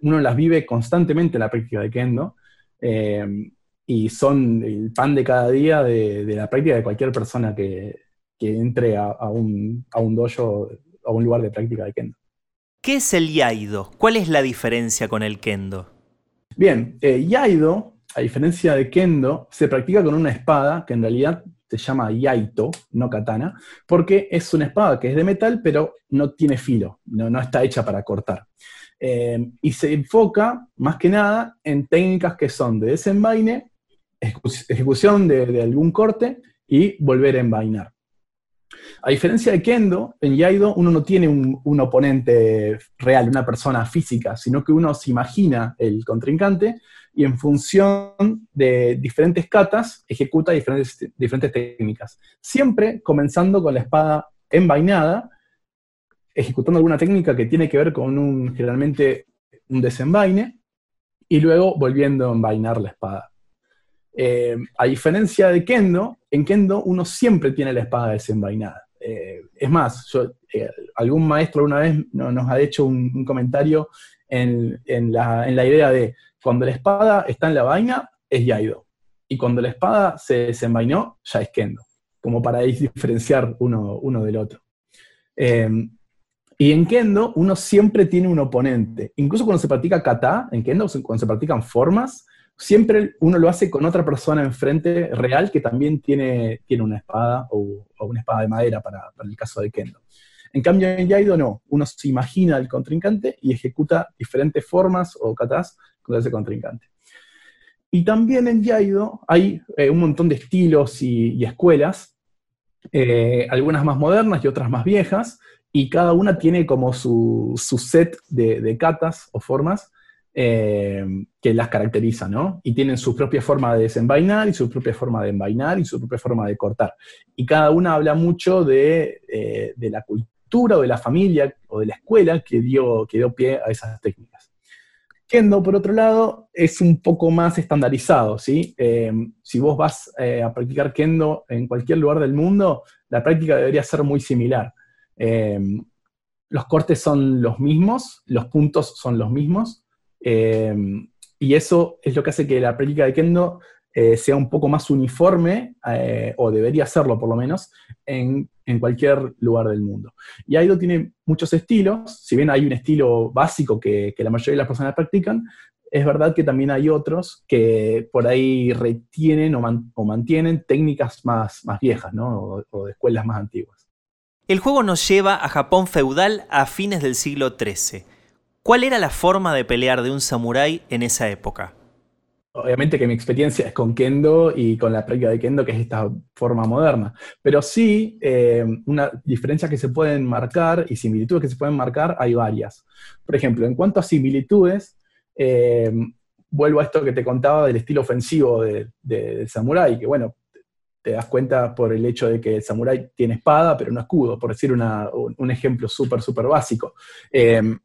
[0.02, 2.36] uno las vive constantemente en la práctica de kendo,
[2.80, 3.50] eh,
[3.86, 8.00] y son el pan de cada día de, la práctica de cualquier persona que,
[8.40, 10.68] entre a, un, a un dojo,
[11.04, 12.16] a un lugar de práctica de kendo.
[12.82, 13.90] ¿Qué es el yaido?
[13.96, 15.90] ¿Cuál es la diferencia con el kendo?
[16.56, 21.44] Bien, eh, yaido, a diferencia de kendo, se practica con una espada que en realidad
[21.68, 26.32] se llama yaito, no katana, porque es una espada que es de metal, pero no
[26.32, 28.46] tiene filo, no, no está hecha para cortar.
[28.98, 33.70] Eh, y se enfoca más que nada en técnicas que son de desenvaine,
[34.20, 37.92] ejecución de, algún corte y volver a envainar.
[39.02, 44.36] A diferencia de Kendo, en Yaido uno no tiene un, oponente real, una persona física,
[44.36, 46.80] sino que uno se imagina el contrincante
[47.14, 52.18] y en función de diferentes katas ejecuta diferentes, diferentes técnicas.
[52.40, 55.30] Siempre comenzando con la espada envainada
[56.34, 59.26] ejecutando alguna técnica que tiene que ver con un, generalmente,
[59.68, 60.58] un desenvaine,
[61.28, 63.30] y luego volviendo a envainar la espada.
[64.16, 68.82] Eh, a diferencia de Kendo, en Kendo uno siempre tiene la espada desenvainada.
[69.00, 70.10] Eh, es más,
[70.52, 73.88] eh, algún maestro una vez nos ha hecho un, comentario
[74.28, 74.80] en,
[75.12, 76.14] la, idea de
[76.44, 78.86] cuando la espada está en la vaina, es Yaido.
[79.26, 81.82] Y cuando la espada se desenvainó, ya es Kendo.
[82.20, 84.60] Como para diferenciar uno, uno del otro.
[85.36, 89.14] Y en Kendo uno siempre tiene un oponente.
[89.16, 92.26] Incluso cuando se practica kata, en Kendo, cuando se practican formas,
[92.58, 97.48] siempre uno lo hace con otra persona enfrente real que también tiene, tiene una espada
[97.52, 99.98] o, una espada de madera para, el caso de Kendo.
[100.52, 101.62] En cambio, en Yaido no.
[101.68, 106.86] Uno se imagina al contrincante y ejecuta diferentes formas o katas con ese contrincante.
[107.90, 112.16] Y también en Yaido hay eh, un montón de estilos y, escuelas,
[112.92, 115.40] eh, algunas más modernas y otras más viejas,
[115.72, 119.90] y cada una tiene como su, set de, de, catas o formas
[120.36, 121.06] eh,
[121.40, 122.60] que las caracteriza, ¿no?
[122.64, 126.00] Y tienen su propia forma de desenvainar y su propia forma de envainar y su
[126.00, 126.94] propia forma de cortar.
[127.36, 131.86] Y cada una habla mucho de, eh, la cultura o de la familia o de
[131.86, 134.33] la escuela que dio, que dio pie a esas técnicas.
[135.26, 138.74] Kendo, por otro lado, es un poco más estandarizado, ¿sí?
[138.76, 143.82] Eh, si vos vas a practicar Kendo en cualquier lugar del mundo, la práctica debería
[143.82, 144.72] ser muy similar.
[145.16, 145.84] Em,
[146.50, 149.84] los cortes son los mismos, los puntos son los mismos,
[150.20, 153.60] y eso es lo que hace que la práctica de Kendo
[153.94, 157.70] eh, sea un poco más uniforme, eh, o debería serlo por lo menos,
[158.04, 160.12] en, cualquier lugar del mundo.
[160.46, 164.58] Y Aido tiene muchos estilos, si bien hay un estilo básico que, la mayoría de
[164.58, 165.44] las personas practican,
[165.90, 171.78] es verdad que también hay otros que por ahí retienen o, mantienen técnicas más, más
[171.78, 172.64] viejas, ¿no?
[172.70, 173.86] o de escuelas más antiguas.
[174.48, 178.04] El juego nos lleva a Japón feudal a fines del siglo XIII.
[178.62, 181.74] ¿Cuál era la forma de pelear de un samurái en esa época?
[182.56, 185.80] Obviamente que mi experiencia es con Kendo y con la práctica de Kendo, que es
[185.80, 187.12] esta forma moderna.
[187.42, 192.16] Pero sí, eh, una diferencia que se pueden marcar y similitudes que se pueden marcar,
[192.16, 192.84] hay varias.
[193.26, 194.96] Por ejemplo, en cuanto a similitudes,
[195.34, 195.92] eh,
[196.48, 200.36] vuelvo a esto que te contaba del estilo ofensivo del de, samurái, que bueno,
[201.02, 204.38] te das cuenta por el hecho de que el samurái tiene espada, pero no escudo,
[204.38, 206.94] por decir un, ejemplo súper, súper básico.
[207.32, 207.76] Em,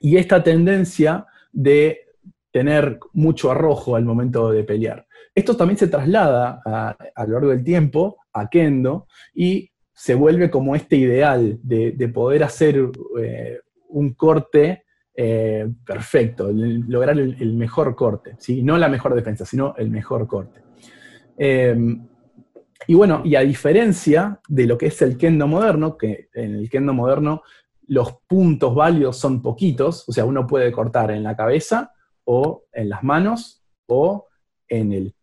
[0.00, 2.09] y esta tendencia de
[2.52, 5.06] tener mucho arrojo al momento de pelear.
[5.34, 10.74] Esto también se traslada a, lo largo del tiempo a Kendo y se vuelve como
[10.74, 14.84] este ideal de, poder hacer eh, un corte
[15.14, 18.62] eh, perfecto, lograr el, mejor corte, ¿sí?
[18.62, 20.62] no la mejor defensa, sino el mejor corte.
[21.36, 21.76] Eh,
[22.86, 26.70] y bueno, y a diferencia de lo que es el kendo moderno, que en el
[26.70, 27.42] kendo moderno
[27.86, 31.92] los puntos válidos son poquitos, o sea, uno puede cortar en la cabeza
[32.24, 34.26] o en las manos o
[34.68, 35.14] en el,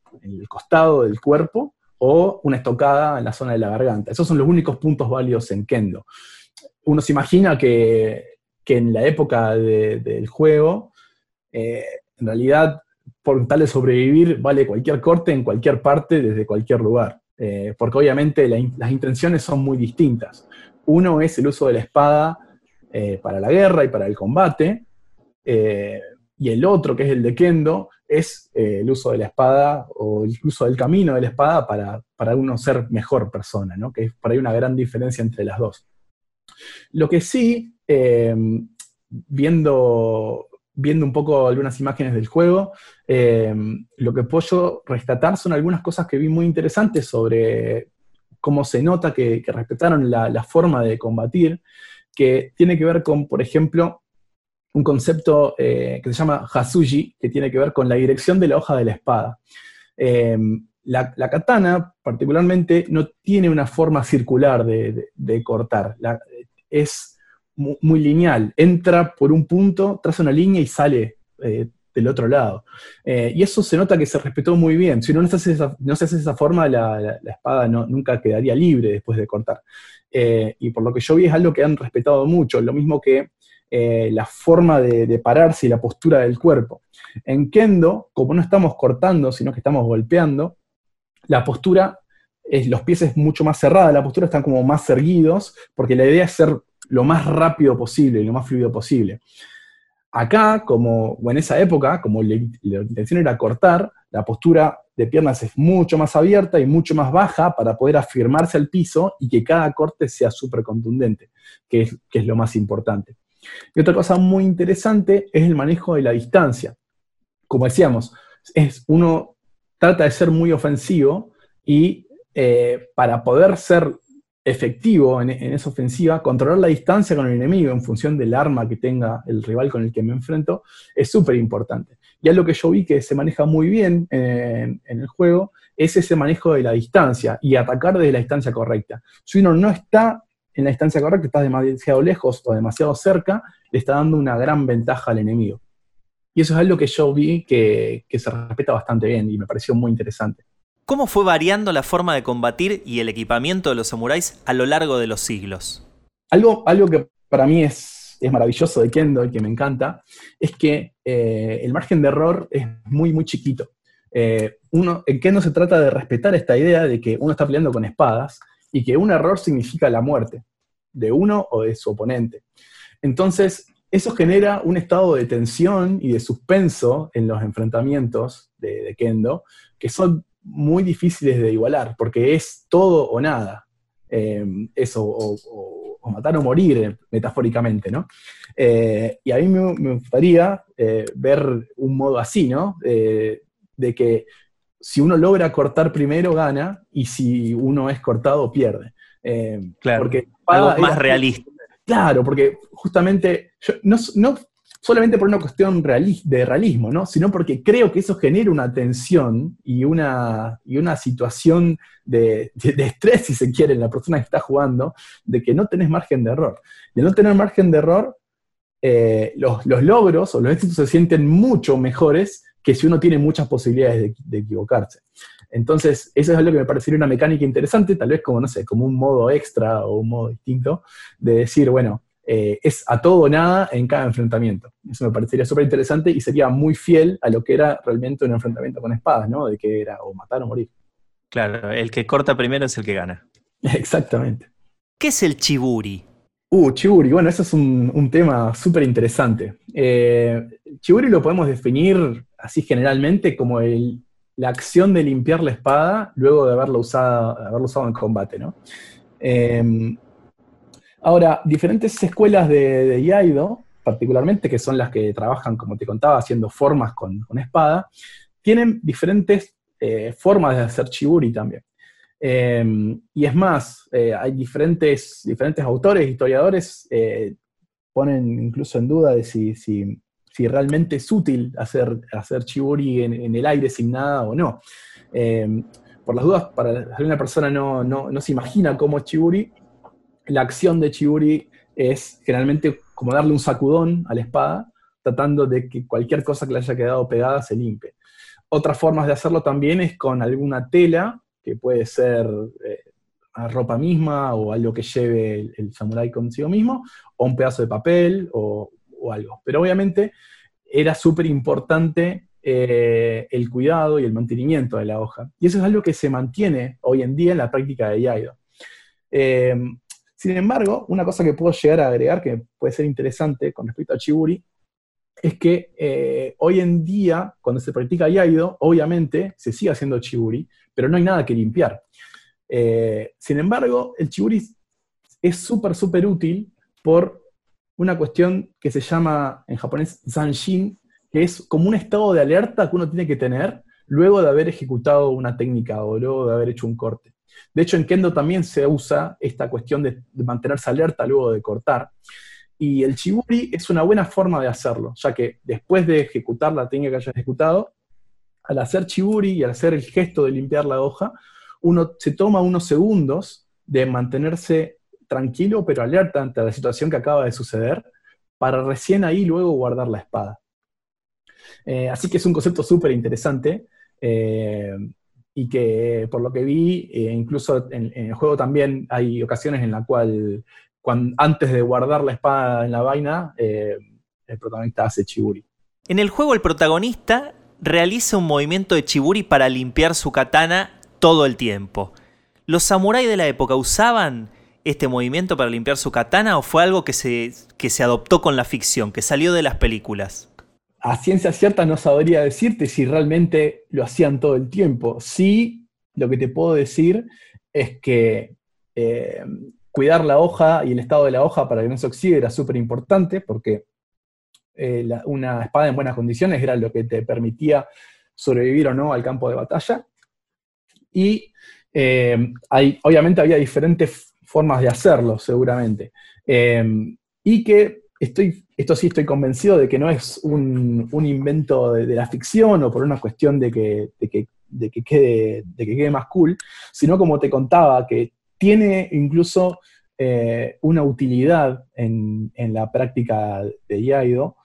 [0.50, 4.12] costado del cuerpo o una estocada en la zona de la garganta.
[4.12, 6.06] Esos son los únicos puntos válidos en kendo.
[6.86, 8.24] Uno se imagina que,
[8.64, 10.92] que en la época de- del juego,
[11.52, 11.84] eh,
[12.18, 12.82] en realidad,
[13.22, 17.22] por tal de sobrevivir, vale cualquier corte en cualquier parte, desde cualquier lugar.
[17.38, 20.48] Eh, porque obviamente las intenciones son muy distintas.
[20.86, 22.40] Uno es el uso de la espada
[22.92, 24.86] eh, para la guerra y para el combate,
[25.46, 26.02] eh,
[26.38, 29.88] y el otro, que es el de Kendo, es eh, el uso de la espada
[29.96, 33.92] o el del camino de la espada para, para uno ser mejor persona, ¿no?
[33.92, 35.86] que es por ahí una gran diferencia entre las dos.
[36.92, 38.36] Lo que sí, eh,
[39.10, 42.72] viendo, viendo un poco algunas imágenes del juego,
[43.08, 43.54] eh,
[43.98, 47.90] lo que puedo rescatar son algunas cosas que vi muy interesantes sobre
[48.40, 51.62] cómo se nota que, respetaron la forma de combatir,
[52.16, 54.04] que tiene que ver con, por ejemplo,
[54.78, 58.48] un concepto eh, que se llama Hasuji, que tiene que ver con la dirección de
[58.48, 59.40] la hoja de la espada.
[59.98, 60.38] Eh,
[60.84, 65.96] la, la katana, particularmente, no tiene una forma circular de, de- cortar.
[66.70, 67.18] Es
[67.56, 68.54] mu- muy, lineal.
[68.56, 72.64] Entra por un punto, traza una línea y sale eh, del otro lado.
[73.04, 75.02] Eh, y eso se nota que se respetó muy bien.
[75.02, 78.22] Si no se hace esa, no se hace esa forma, la, la- espada no- nunca
[78.22, 79.62] quedaría libre después de cortar.
[80.60, 83.30] Y por lo que yo vi es algo que han respetado mucho, lo mismo que
[83.70, 86.84] eh, la forma de, pararse y la postura del cuerpo.
[87.26, 90.58] En Kendo, como no estamos cortando, sino que estamos golpeando,
[91.28, 92.00] la postura,
[92.44, 96.06] es, los pies es mucho más cerrada, la postura están como más erguidos, porque la
[96.06, 99.20] idea es ser lo más rápido posible y lo más fluido posible.
[100.14, 105.58] Acá, como en esa época, como la intención era cortar, la postura de piernas es
[105.58, 109.74] mucho más abierta y mucho más baja para poder afirmarse al piso y que cada
[109.74, 111.32] corte sea súper contundente,
[111.68, 113.18] que es lo más importante.
[113.74, 116.76] Y otra cosa muy interesante es el manejo de la distancia.
[117.48, 118.14] Como decíamos,
[118.54, 119.36] es, uno
[119.78, 121.34] trata de ser muy ofensivo
[121.64, 123.94] y eh, para poder ser
[124.44, 128.78] efectivo en, esa ofensiva, controlar la distancia con el enemigo en función del arma que
[128.78, 130.64] tenga el rival con el que me enfrento
[130.96, 131.98] es súper importante.
[132.22, 135.98] Y algo que yo vi que se maneja muy bien en, en el juego es
[135.98, 139.04] ese manejo de la distancia y atacar desde la distancia correcta.
[139.26, 140.24] Si uno no está
[140.58, 144.66] en la distancia correcta, está demasiado lejos o demasiado cerca, le está dando una gran
[144.66, 145.62] ventaja al enemigo.
[146.34, 149.46] Y eso es algo que yo vi que, que se respeta bastante bien y me
[149.46, 150.44] pareció muy interesante.
[150.86, 154.66] ¿Cómo fue variando la forma de combatir y el equipamiento de los samuráis a lo
[154.66, 155.86] largo de los siglos?
[156.30, 160.04] Algo, algo que para mí es, es maravilloso de Kendo y que me encanta
[160.40, 163.72] es que eh, el margen de error es muy, muy chiquito.
[164.12, 167.72] Eh, uno, en Kendo se trata de respetar esta idea de que uno está peleando
[167.72, 168.40] con espadas
[168.78, 170.44] y que un error significa la muerte
[170.94, 172.44] de uno o de su oponente.
[173.02, 179.46] Entonces, eso genera un estado de tensión y de suspenso en los enfrentamientos de, Kendo
[179.80, 183.66] que son muy difíciles de igualar, porque es todo o nada.
[184.10, 188.08] Eh, eso, o, matar o morir, metafóricamente, ¿no?
[188.56, 192.78] Eh, y a mí me, me gustaría eh, ver un modo así, ¿no?
[192.86, 193.42] Eh,
[193.76, 194.26] de que
[194.80, 198.94] si uno logra cortar primero, gana, y si uno es cortado, pierde.
[199.24, 200.04] Eh, claro.
[200.04, 201.50] Porque Algo más realista.
[201.86, 204.38] Claro, porque justamente, yo, no, no,
[204.82, 207.06] solamente por una cuestión reali de realismo, ¿no?
[207.06, 212.74] sino porque creo que eso genera una tensión y una, y una situación de, de,
[212.74, 215.90] de, estrés, si se quiere, en la persona que está jugando, de que no tenés
[215.90, 216.62] margen de error.
[216.94, 218.18] De no tener margen de error,
[218.82, 223.18] eh, los, los, logros o los éxitos se sienten mucho mejores que si uno tiene
[223.18, 225.00] muchas posibilidades de, de equivocarse.
[225.50, 228.66] Entonces, eso es algo que me parecería una mecánica interesante, tal vez como, no sé,
[228.66, 230.84] como un modo extra o un modo distinto,
[231.18, 234.74] de decir, bueno, eh, es a todo o nada en cada enfrentamiento.
[234.92, 238.34] Eso me parecería súper interesante y sería muy fiel a lo que era realmente un
[238.34, 239.48] enfrentamiento con espadas, ¿no?
[239.48, 240.70] De que era o matar o morir.
[241.30, 243.26] Claro, el que corta primero es el que gana.
[243.62, 244.52] Exactamente.
[245.00, 246.04] ¿Qué es el chiburi?
[246.50, 249.60] Uh, chiburi, bueno, eso es un, un tema súper interesante.
[249.74, 250.46] Eh,
[250.82, 256.54] chiburi lo podemos definir así generalmente como la acción de limpiar la espada luego de
[256.54, 258.56] haberla usado, usado en combate, ¿no?
[259.20, 259.64] Eh,
[261.02, 266.20] ahora, diferentes escuelas de, de, Iaido, particularmente, que son las que trabajan, como te contaba,
[266.20, 267.90] haciendo formas con, espada,
[268.42, 271.64] tienen diferentes eh, formas de hacer chiburi también.
[272.20, 277.36] Eh, y es más, eh, hay diferentes, diferentes autores, historiadores, eh,
[277.94, 280.00] ponen incluso en duda de si, si,
[280.38, 284.62] si realmente es útil hacer, hacer chiburi en, el aire sin nada o no.
[285.12, 285.64] Eh,
[286.06, 289.52] por las dudas, para si una persona no, no, se imagina cómo es chiburi,
[290.28, 294.72] la acción de chiburi es generalmente como darle un sacudón a la espada,
[295.02, 297.96] tratando de que cualquier cosa que le haya quedado pegada se limpie.
[298.48, 302.28] Otras formas de hacerlo también es con alguna tela, que puede ser
[302.64, 302.84] eh,
[303.50, 306.84] ropa misma o algo que lleve el, el samurái consigo mismo,
[307.16, 308.70] o un pedazo de papel o,
[309.12, 309.42] algo.
[309.44, 310.14] Pero obviamente
[310.66, 315.30] era súper importante eh, el cuidado y el mantenimiento de la hoja.
[315.40, 318.38] Y eso es algo que se mantiene hoy en día en la práctica de Yaido.
[319.12, 319.56] Eh,
[320.16, 323.94] sin embargo, una cosa que puedo llegar a agregar que puede ser interesante con respecto
[323.94, 324.44] a Chiburi
[325.22, 330.48] es que eh, hoy en día, cuando se practica Yaido, obviamente se sigue haciendo Chiburi,
[330.74, 331.82] pero no hay nada que limpiar.
[332.50, 334.42] Eh, sin embargo, el chiburi
[335.22, 336.52] es súper, súper útil
[336.84, 337.27] por
[337.78, 340.80] una cuestión que se llama en japonés zanshin,
[341.12, 344.50] que es como un estado de alerta que uno tiene que tener luego de haber
[344.50, 347.14] ejecutado una técnica o luego de haber hecho un corte.
[347.54, 351.90] De hecho, en Kendo también se usa esta cuestión de, mantenerse alerta luego de cortar.
[352.58, 356.68] Y el chiburi es una buena forma de hacerlo, ya que después de ejecutar la
[356.68, 357.74] técnica que haya ejecutado,
[358.44, 361.14] al hacer chiburi y al hacer el gesto de limpiar la hoja,
[361.62, 364.77] uno se toma unos segundos de mantenerse
[365.08, 367.84] tranquilo pero alerta ante la situación que acaba de suceder,
[368.38, 370.40] para recién ahí luego guardar la espada.
[371.66, 373.68] Eh, así que es un concepto súper interesante
[374.00, 374.74] eh,
[375.34, 379.72] y que por lo que vi, eh, incluso en, el juego también hay ocasiones en
[379.72, 380.42] las cuales
[381.18, 385.44] antes de guardar la espada en la vaina, el protagonista hace chiburi.
[385.90, 391.26] En el juego el protagonista realiza un movimiento de chiburi para limpiar su katana todo
[391.26, 391.92] el tiempo.
[392.46, 394.30] ¿Los samuráis de la época usaban
[394.70, 398.36] este movimiento para limpiar su katana o fue algo que se, que se adoptó con
[398.36, 400.30] la ficción, que salió de las películas?
[400.80, 405.00] A ciencia cierta no sabría decirte si realmente lo hacían todo el tiempo.
[405.00, 407.08] Sí, lo que te puedo decir
[407.54, 408.36] es que
[408.76, 409.24] eh,
[409.72, 412.30] cuidar la hoja y el estado de la hoja para que no se oxide era
[412.30, 413.66] súper importante porque
[414.54, 417.68] eh, una espada en buenas condiciones era lo que te permitía
[418.14, 419.88] sobrevivir o no al campo de batalla.
[420.92, 421.34] Y
[421.74, 422.34] eh,
[422.84, 425.92] obviamente había diferentes formas de hacerlo, seguramente.
[426.26, 426.64] Eh,
[427.24, 432.06] y que estoy, esto sí estoy convencido de que no es un, invento de, la
[432.08, 434.10] ficción o por una cuestión de que, de
[434.70, 436.38] que, quede, de que quede más cool,
[436.72, 439.60] sino como te contaba, que tiene incluso
[439.98, 444.36] eh, una utilidad en, en, la práctica de Yaido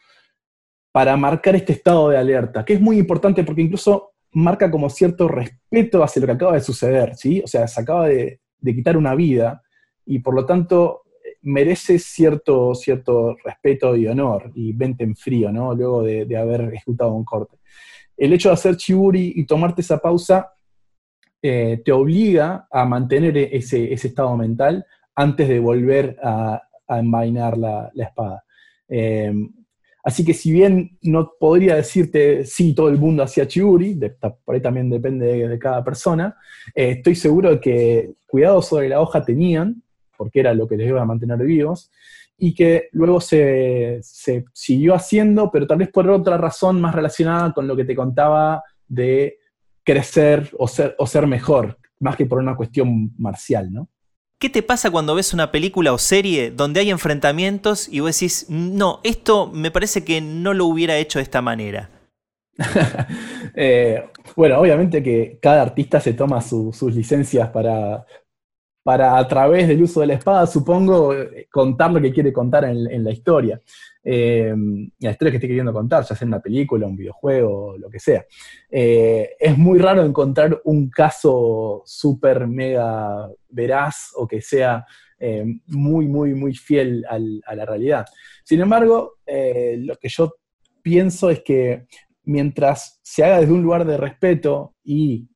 [0.92, 5.28] para marcar este estado de alerta, que es muy importante porque incluso marca como cierto
[5.28, 7.40] respeto hacia lo que acaba de suceder, ¿sí?
[7.44, 9.62] O sea, se acaba de, quitar una vida
[10.06, 11.02] y por lo tanto
[11.42, 15.74] merece cierto, cierto respeto y honor y vente en frío, ¿no?
[15.74, 17.58] Luego de, haber ejecutado un corte.
[18.16, 20.52] El hecho de hacer chiburi y tomarte esa pausa
[21.40, 28.44] eh, te obliga a mantener ese, estado mental antes de volver a, envainar la, espada.
[28.88, 29.32] Eh,
[30.04, 33.98] Así que si bien no podría decirte si todo el mundo hacía chiburi,
[34.44, 36.36] por ahí también depende de, cada persona,
[36.74, 39.82] eh, estoy seguro que cuidado sobre la hoja tenían,
[40.22, 41.90] porque era lo que les iba a mantener vivos,
[42.38, 44.00] y que luego se,
[44.52, 48.62] siguió haciendo, pero tal vez por otra razón más relacionada con lo que te contaba
[48.86, 49.38] de
[49.84, 53.88] crecer o ser, o ser mejor, más que por una cuestión marcial, ¿no?
[54.38, 58.46] ¿Qué te pasa cuando ves una película o serie donde hay enfrentamientos y vos decís,
[58.48, 61.90] no, esto me parece que no lo hubiera hecho de esta manera?
[63.54, 64.02] Eh,
[64.34, 68.06] bueno, obviamente que cada artista se toma sus licencias para,
[68.82, 71.14] para, a través del uso de la espada, supongo,
[71.50, 73.60] contar lo que quiere contar en, la historia.
[74.02, 74.52] Eh,
[74.98, 78.00] la historia que esté queriendo contar, ya sea en una película, un videojuego, lo que
[78.00, 78.26] sea.
[78.68, 84.84] Eh, es muy raro encontrar un caso súper mega veraz o que sea
[85.18, 88.04] eh, muy, muy, muy fiel a la realidad.
[88.42, 90.34] Sin embargo, lo que yo
[90.82, 91.86] pienso es que
[92.24, 95.28] mientras se haga desde un lugar de respeto y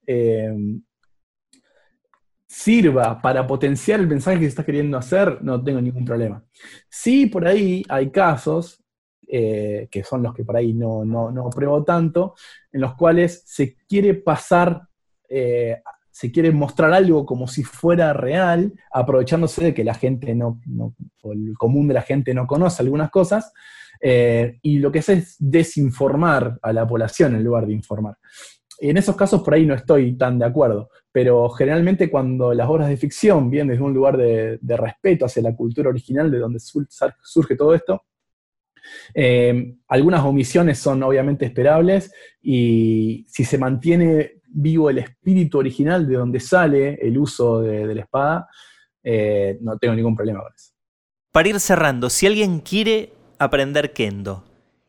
[2.57, 6.42] sirva para potenciar el mensaje que se está queriendo hacer, no tengo ningún problema.
[6.88, 8.82] Sí, por ahí hay casos,
[9.28, 12.34] eh, que son los que por ahí no, no, pruebo tanto,
[12.72, 14.88] en los cuales se quiere pasar,
[15.28, 20.59] eh, se quiere mostrar algo como si fuera real, aprovechándose de que la gente no,
[21.22, 23.52] o el común de la gente no conoce algunas cosas,
[24.00, 28.16] eh, y lo que hace es desinformar a la población en lugar de informar.
[28.79, 32.89] En esos casos por ahí no estoy tan de acuerdo, pero generalmente cuando las obras
[32.89, 37.57] de ficción vienen desde un lugar de, respeto hacia la cultura original de donde surge
[37.57, 38.03] todo esto,
[39.14, 42.12] eh, algunas omisiones son obviamente esperables
[42.43, 48.01] y si se mantiene vivo el espíritu original de donde sale el uso de, la
[48.01, 48.49] espada,
[49.03, 50.72] eh, no tengo ningún problema con eso.
[51.33, 54.45] Para ir cerrando, si alguien quiere aprender kendo,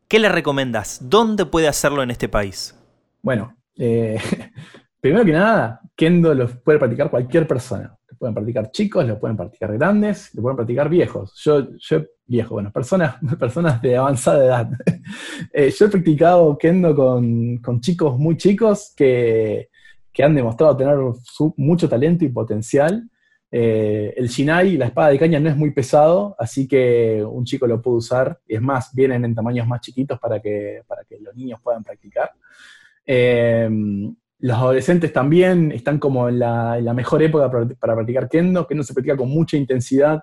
[0.07, 0.99] ¿qué le recomendas?
[1.01, 2.75] ¿Dónde puede hacerlo en este país?
[3.21, 4.19] Bueno, eh,
[5.01, 7.97] primero que nada, kendo lo puede practicar cualquier persona.
[8.09, 11.33] Lo pueden practicar chicos, lo pueden practicar grandes, lo pueden practicar viejos.
[11.43, 14.69] Yo, yo viejo, bueno, personas, personas de avanzada edad.
[15.53, 19.69] Eh, yo he practicado kendo con, chicos muy chicos que,
[20.21, 20.97] han demostrado tener
[21.55, 23.07] mucho talento y potencial.
[23.51, 27.67] Eh, el Shinai, la espada de caña, no es muy pesado, así que un chico
[27.67, 28.39] lo puede usar.
[28.47, 32.31] Es más, vienen en tamaños más chiquitos para que, para que los niños puedan practicar.
[33.07, 33.69] Eh,
[34.39, 38.67] los adolescentes también están como en la, mejor época para, practicar kendo.
[38.67, 40.21] Kendo se practica con mucha intensidad.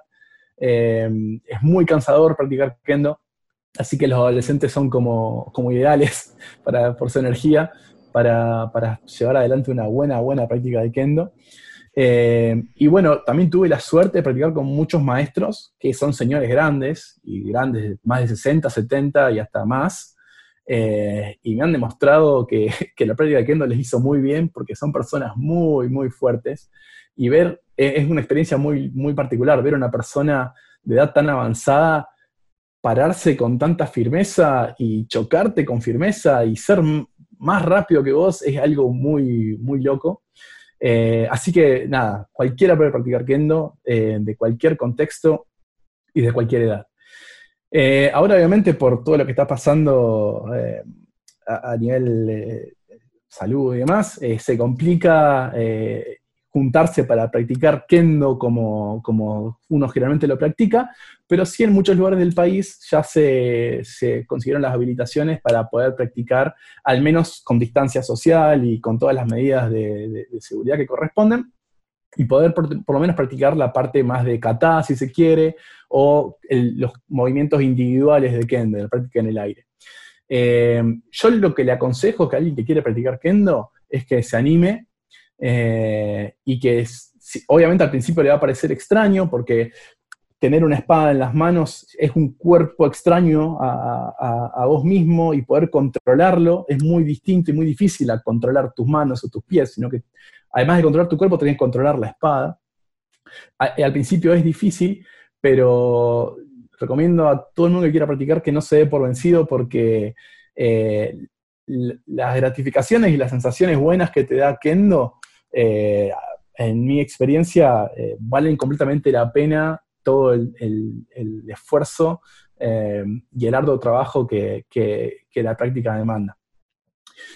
[0.57, 1.11] Eh,
[1.45, 3.19] es muy cansador practicar kendo.
[3.77, 7.73] Así que los adolescentes son como, como ideales para, por su energía
[8.15, 11.33] para, llevar adelante una buena, buena práctica de kendo.
[11.97, 16.49] Eh, y bueno, también tuve la suerte de practicar con muchos maestros que son señores
[16.49, 20.14] grandes, y grandes, más de 60, 70 y hasta más,
[20.67, 24.75] eh, y me han demostrado que, la práctica de Kendo les hizo muy bien porque
[24.75, 26.71] son personas muy, muy fuertes.
[27.17, 30.53] Y ver, eh, es una experiencia muy, muy particular, ver a una persona
[30.83, 32.09] de edad tan avanzada
[32.81, 36.83] pararse con tanta firmeza y chocarte con firmeza y ser
[37.39, 40.25] más rápido que vos es algo muy, muy loco.
[40.79, 45.47] Eh, así que nada, cualquiera puede practicar kendo de cualquier contexto
[46.13, 46.87] y de cualquier edad.
[47.77, 50.81] Eh, ahora, obviamente, por todo lo que está pasando eh,
[51.45, 52.73] a, nivel eh,
[53.27, 55.53] salud y demás, se complica
[56.51, 60.89] juntarse para practicar kendo como, como, uno generalmente lo practica,
[61.27, 63.83] pero sí en muchos lugares del país ya se,
[64.29, 66.55] consiguieron las habilitaciones para poder practicar,
[66.85, 71.53] al menos con distancia social y con todas las medidas de seguridad que corresponden,
[72.17, 75.57] y poder por, lo menos practicar la parte más de kata, si se quiere,
[75.97, 79.67] o los movimientos individuales de kendo, la práctica en el aire.
[80.29, 80.83] Eh,
[81.13, 84.89] yo lo que le aconsejo que alguien que quiere practicar kendo es que se anime
[85.39, 86.85] eh, y que
[87.47, 89.71] obviamente al principio le va a parecer extraño porque
[90.41, 95.43] tener una espada en las manos es un cuerpo extraño a, a, vos mismo y
[95.43, 99.75] poder controlarlo es muy distinto y muy difícil a controlar tus manos o tus pies,
[99.75, 100.03] sino que
[100.51, 102.59] además de controlar tu cuerpo, tenés que controlar la espada.
[103.59, 105.05] Al principio es difícil,
[105.45, 106.39] pero
[106.81, 110.15] recomiendo a todo el mundo que quiera practicar que no se dé por vencido porque
[110.57, 111.19] eh,
[111.67, 115.17] las gratificaciones y las sensaciones buenas que te da Kendo,
[115.53, 116.11] eh,
[116.55, 121.07] en mi experiencia, eh, valen completamente la pena todo el,
[121.47, 122.23] esfuerzo
[122.59, 124.65] y el arduo trabajo que
[125.35, 126.39] la práctica demanda.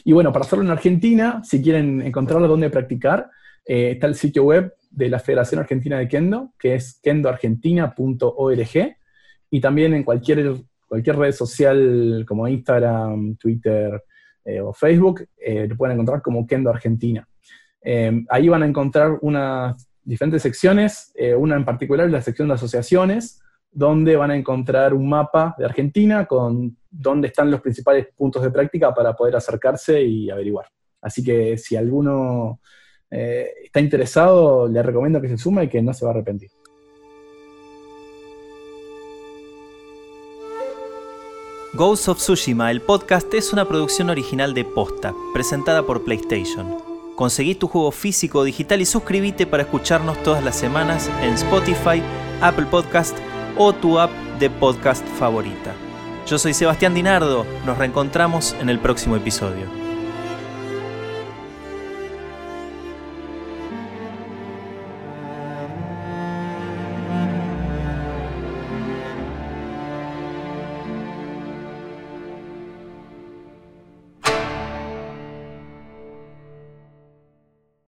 [0.02, 3.28] Y bueno, para hacerlo en Argentina, si quieren encontrarlo donde practicar,
[3.68, 8.96] eh, está el sitio web de la Federación Argentina de Kendo, que es kendoargentina.org,
[9.50, 10.54] y también en cualquier,
[10.88, 14.02] cualquier red social como Instagram, Twitter
[14.46, 17.28] eh, o Facebook, eh, lo pueden encontrar como Kendo Argentina.
[18.30, 23.42] ahí van a encontrar unas diferentes secciones, una en particular es la sección de asociaciones,
[23.70, 28.50] donde van a encontrar un mapa de Argentina con dónde están los principales puntos de
[28.50, 30.66] práctica para poder acercarse y averiguar.
[31.02, 32.60] Así que si alguno
[33.10, 36.50] eh, está interesado, le recomiendo que se sume y que no se va a arrepentir.
[41.74, 46.78] Ghost of Tsushima, el podcast, es una producción original de Posta, presentada por PlayStation.
[47.14, 52.02] Conseguí tu juego físico o digital y suscríbete para escucharnos todas las semanas en Spotify,
[52.40, 53.16] Apple Podcast
[53.56, 55.74] o tu app de podcast favorita.
[56.26, 59.87] Yo soy Sebastián Dinardo, nos reencontramos en el próximo episodio.